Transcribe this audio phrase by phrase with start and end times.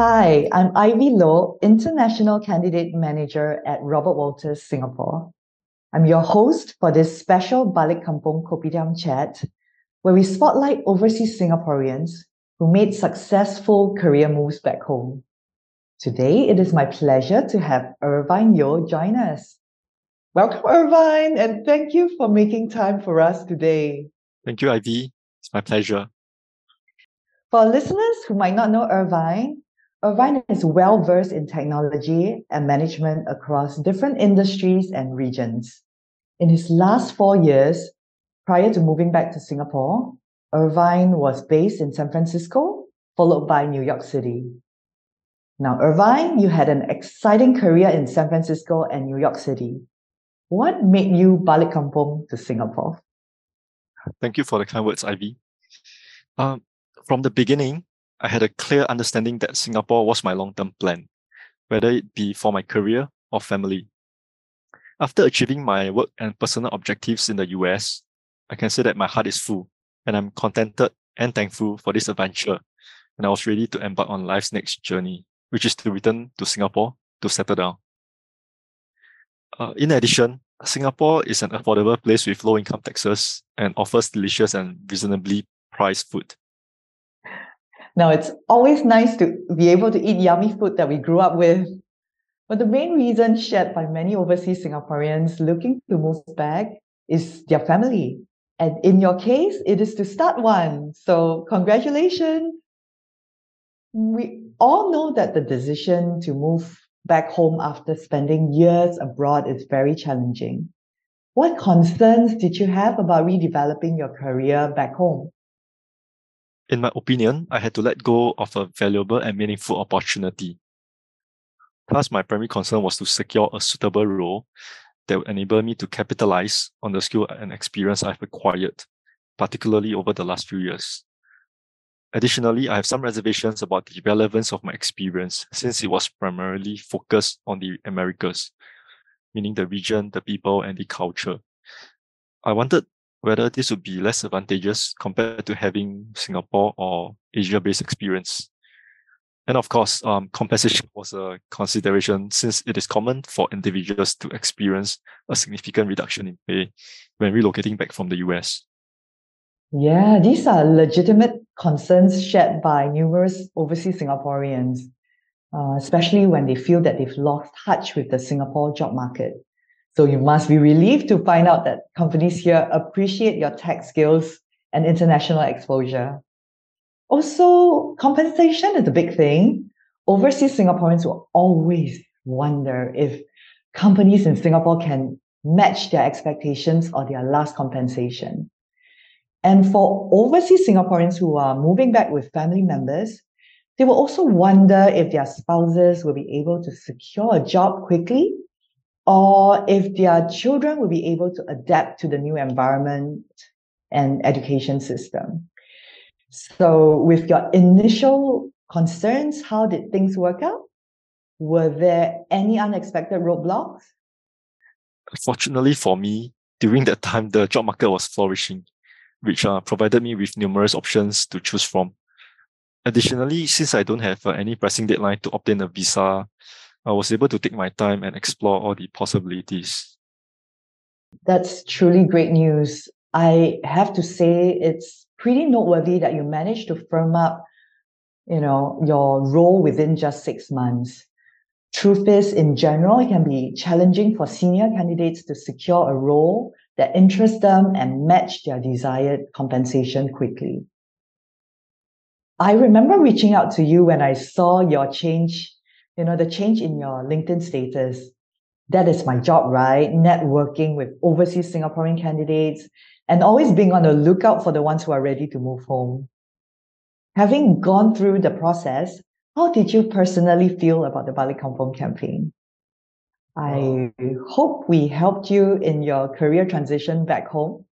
[0.00, 5.30] Hi, I'm Ivy Low, International Candidate Manager at Robert Walters Singapore.
[5.92, 9.44] I'm your host for this special Balik Kampung Kopitiam chat,
[10.00, 12.12] where we spotlight overseas Singaporeans
[12.58, 15.22] who made successful career moves back home.
[15.98, 19.58] Today, it is my pleasure to have Irvine Yeo join us.
[20.32, 24.08] Welcome, Irvine, and thank you for making time for us today.
[24.46, 25.12] Thank you, Ivy.
[25.40, 26.08] It's my pleasure.
[27.50, 29.60] For listeners who might not know Irvine,
[30.02, 35.82] Irvine is well versed in technology and management across different industries and regions.
[36.38, 37.90] In his last four years,
[38.46, 40.14] prior to moving back to Singapore,
[40.54, 42.86] Irvine was based in San Francisco,
[43.16, 44.48] followed by New York City.
[45.58, 49.82] Now, Irvine, you had an exciting career in San Francisco and New York City.
[50.48, 52.98] What made you balik kampung to Singapore?
[54.18, 55.36] Thank you for the kind words, Ivy.
[56.38, 56.62] Um,
[57.04, 57.84] from the beginning,
[58.20, 61.08] I had a clear understanding that Singapore was my long-term plan,
[61.68, 63.88] whether it be for my career or family.
[65.00, 68.02] After achieving my work and personal objectives in the US,
[68.50, 69.70] I can say that my heart is full
[70.04, 72.60] and I'm contented and thankful for this adventure.
[73.16, 76.44] And I was ready to embark on life's next journey, which is to return to
[76.44, 77.76] Singapore to settle down.
[79.58, 84.52] Uh, in addition, Singapore is an affordable place with low income taxes and offers delicious
[84.52, 86.34] and reasonably priced food.
[87.96, 91.36] Now, it's always nice to be able to eat yummy food that we grew up
[91.36, 91.66] with.
[92.48, 96.66] But the main reason shared by many overseas Singaporeans looking to move back
[97.08, 98.20] is their family.
[98.58, 100.92] And in your case, it is to start one.
[100.94, 102.54] So, congratulations.
[103.92, 109.66] We all know that the decision to move back home after spending years abroad is
[109.70, 110.68] very challenging.
[111.34, 115.30] What concerns did you have about redeveloping your career back home?
[116.70, 120.56] In my opinion, I had to let go of a valuable and meaningful opportunity.
[121.88, 124.46] Thus, my primary concern was to secure a suitable role
[125.08, 128.84] that would enable me to capitalize on the skill and experience I've acquired,
[129.36, 131.04] particularly over the last few years.
[132.12, 136.76] Additionally, I have some reservations about the relevance of my experience since it was primarily
[136.76, 138.52] focused on the Americas,
[139.34, 141.40] meaning the region, the people, and the culture.
[142.44, 142.86] I wanted
[143.20, 148.50] whether this would be less advantageous compared to having Singapore or Asia based experience.
[149.46, 154.28] And of course, um, compensation was a consideration since it is common for individuals to
[154.28, 154.98] experience
[155.28, 156.72] a significant reduction in pay
[157.18, 158.64] when relocating back from the US.
[159.72, 164.80] Yeah, these are legitimate concerns shared by numerous overseas Singaporeans,
[165.54, 169.34] uh, especially when they feel that they've lost touch with the Singapore job market.
[169.96, 174.38] So you must be relieved to find out that companies here appreciate your tech skills
[174.72, 176.20] and international exposure.
[177.08, 179.68] Also, compensation is a big thing.
[180.06, 183.20] Overseas Singaporeans will always wonder if
[183.74, 188.48] companies in Singapore can match their expectations or their last compensation.
[189.42, 193.20] And for overseas Singaporeans who are moving back with family members,
[193.76, 198.34] they will also wonder if their spouses will be able to secure a job quickly
[199.10, 203.24] or if their children will be able to adapt to the new environment
[203.90, 205.48] and education system.
[206.30, 210.62] So, with your initial concerns, how did things work out?
[211.40, 213.82] Were there any unexpected roadblocks?
[215.24, 218.64] Fortunately for me, during that time, the job market was flourishing
[219.22, 221.92] which uh, provided me with numerous options to choose from.
[222.86, 226.26] Additionally, since I don't have uh, any pressing deadline to obtain a visa,
[226.84, 229.96] I was able to take my time and explore all the possibilities.
[231.26, 232.88] That's truly great news.
[233.12, 237.44] I have to say it's pretty noteworthy that you managed to firm up,
[238.26, 241.04] you know, your role within just six months.
[241.74, 246.52] Truth is, in general, it can be challenging for senior candidates to secure a role
[246.76, 250.64] that interests them and match their desired compensation quickly.
[252.38, 255.54] I remember reaching out to you when I saw your change,
[256.00, 258.08] you know, the change in your LinkedIn status.
[258.70, 259.90] That is my job, right?
[259.90, 262.66] Networking with overseas Singaporean candidates
[263.06, 266.08] and always being on the lookout for the ones who are ready to move home.
[267.16, 269.02] Having gone through the process,
[269.36, 272.32] how did you personally feel about the Balik Kampung campaign?
[273.36, 273.92] I
[274.26, 277.66] hope we helped you in your career transition back home.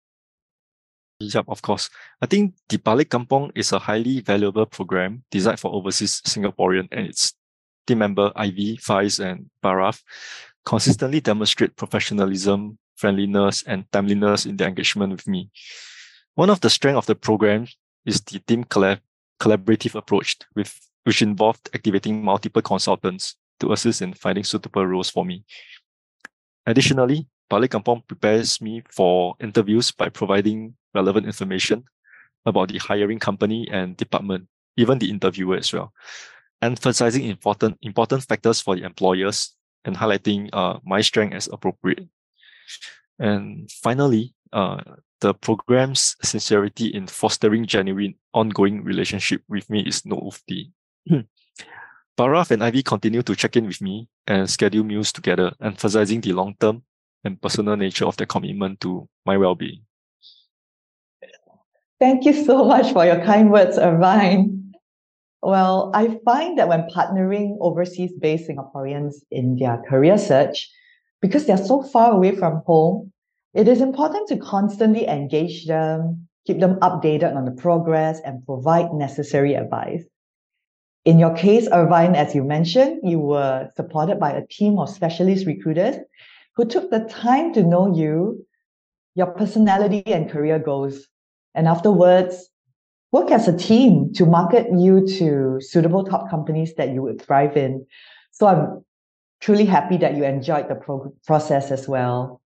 [1.20, 1.88] Yep, of course.
[2.20, 7.06] I think the Balik Kampung is a highly valuable program designed for overseas Singaporean and
[7.06, 7.32] its
[7.88, 10.02] team member Ivy, Faiz, and Baraf
[10.64, 15.50] consistently demonstrate professionalism, friendliness, and timeliness in their engagement with me.
[16.34, 17.66] One of the strengths of the program
[18.04, 19.00] is the team collab-
[19.40, 25.24] collaborative approach with which involved activating multiple consultants to assist in finding suitable roles for
[25.24, 25.44] me.
[26.66, 31.84] Additionally, Balik Kampung prepares me for interviews by providing relevant information
[32.44, 34.46] about the hiring company and department,
[34.76, 35.92] even the interviewer as well,
[36.62, 42.08] emphasizing important important factors for the employers and highlighting uh, my strength as appropriate.
[43.18, 44.80] And finally, uh,
[45.20, 50.70] the program's sincerity in fostering genuine ongoing relationship with me is noteworthy.
[52.18, 56.32] Paraf and Ivy continue to check in with me and schedule meals together, emphasizing the
[56.32, 56.82] long-term
[57.24, 59.82] and personal nature of their commitment to my well-being.
[62.00, 64.57] Thank you so much for your kind words, Irvine.
[65.42, 70.68] Well, I find that when partnering overseas based Singaporeans in their career search,
[71.20, 73.12] because they're so far away from home,
[73.54, 78.92] it is important to constantly engage them, keep them updated on the progress, and provide
[78.92, 80.04] necessary advice.
[81.04, 85.46] In your case, Irvine, as you mentioned, you were supported by a team of specialist
[85.46, 85.96] recruiters
[86.56, 88.44] who took the time to know you,
[89.14, 91.06] your personality and career goals,
[91.54, 92.50] and afterwards
[93.12, 97.56] work as a team to market you to suitable top companies that you would thrive
[97.56, 97.86] in.
[98.32, 98.84] So I'm
[99.40, 102.40] truly happy that you enjoyed the pro- process as well.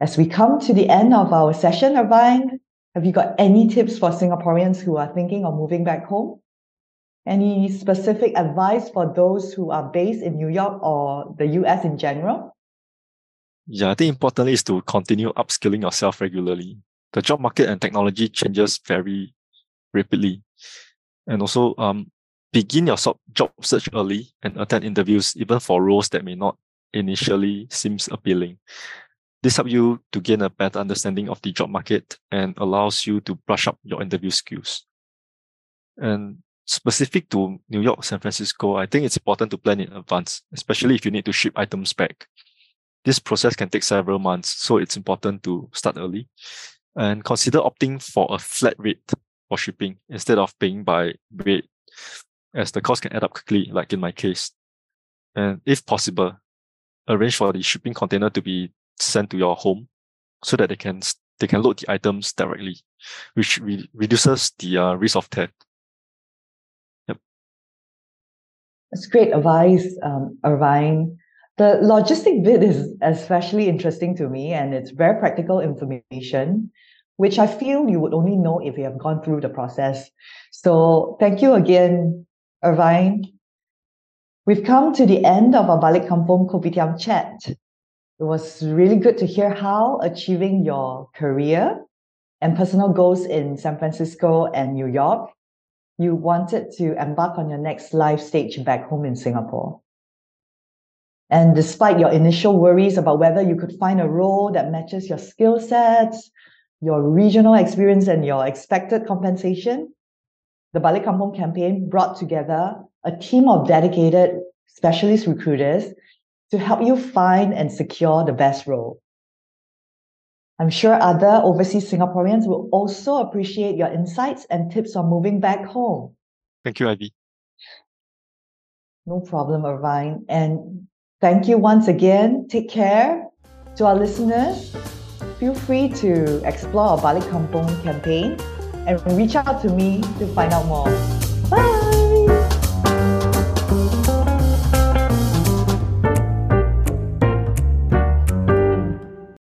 [0.00, 2.60] As we come to the end of our session, Irvine,
[2.94, 6.40] have you got any tips for Singaporeans who are thinking of moving back home?
[7.24, 11.96] Any specific advice for those who are based in New York or the US in
[11.96, 12.54] general?
[13.68, 16.78] Yeah, I think importantly is to continue upskilling yourself regularly.
[17.12, 19.34] The job market and technology changes very
[19.92, 20.42] rapidly.
[21.26, 22.10] And also um,
[22.52, 22.96] begin your
[23.32, 26.56] job search early and attend interviews even for roles that may not
[26.92, 28.58] initially seems appealing.
[29.42, 33.20] This helps you to gain a better understanding of the job market and allows you
[33.22, 34.86] to brush up your interview skills.
[35.96, 40.42] And specific to New York, San Francisco, I think it's important to plan in advance,
[40.52, 42.28] especially if you need to ship items back.
[43.04, 46.28] This process can take several months, so it's important to start early
[46.96, 49.02] and consider opting for a flat rate
[49.48, 51.66] for shipping instead of paying by weight,
[52.54, 54.52] as the cost can add up quickly, like in my case.
[55.34, 56.36] And if possible,
[57.08, 59.88] arrange for the shipping container to be sent to your home
[60.44, 61.00] so that they can
[61.38, 62.76] they can load the items directly,
[63.34, 65.54] which re- reduces the uh, risk of theft.
[67.08, 67.18] Yep.
[68.90, 71.18] That's great advice, um, Irvine.
[71.62, 76.72] The logistic bit is especially interesting to me, and it's very practical information,
[77.18, 80.10] which I feel you would only know if you have gone through the process.
[80.50, 82.26] So thank you again,
[82.64, 83.26] Irvine.
[84.44, 87.38] We've come to the end of our Balik Kampung Kopitiam chat.
[87.46, 91.78] It was really good to hear how achieving your career
[92.40, 95.30] and personal goals in San Francisco and New York,
[95.96, 99.80] you wanted to embark on your next life stage back home in Singapore.
[101.32, 105.16] And despite your initial worries about whether you could find a role that matches your
[105.16, 106.30] skill sets,
[106.82, 109.94] your regional experience, and your expected compensation,
[110.74, 112.74] the Balik Kampung campaign brought together
[113.04, 115.94] a team of dedicated specialist recruiters
[116.50, 119.00] to help you find and secure the best role.
[120.58, 125.64] I'm sure other overseas Singaporeans will also appreciate your insights and tips on moving back
[125.64, 126.14] home.
[126.62, 127.14] Thank you, Ivy.
[129.06, 130.26] No problem, Irvine.
[130.28, 130.88] And
[131.22, 132.46] thank you once again.
[132.50, 133.24] Take care.
[133.76, 134.76] To our listeners,
[135.38, 138.36] feel free to explore our Balik Kampung campaign
[138.84, 141.11] and reach out to me to find out more.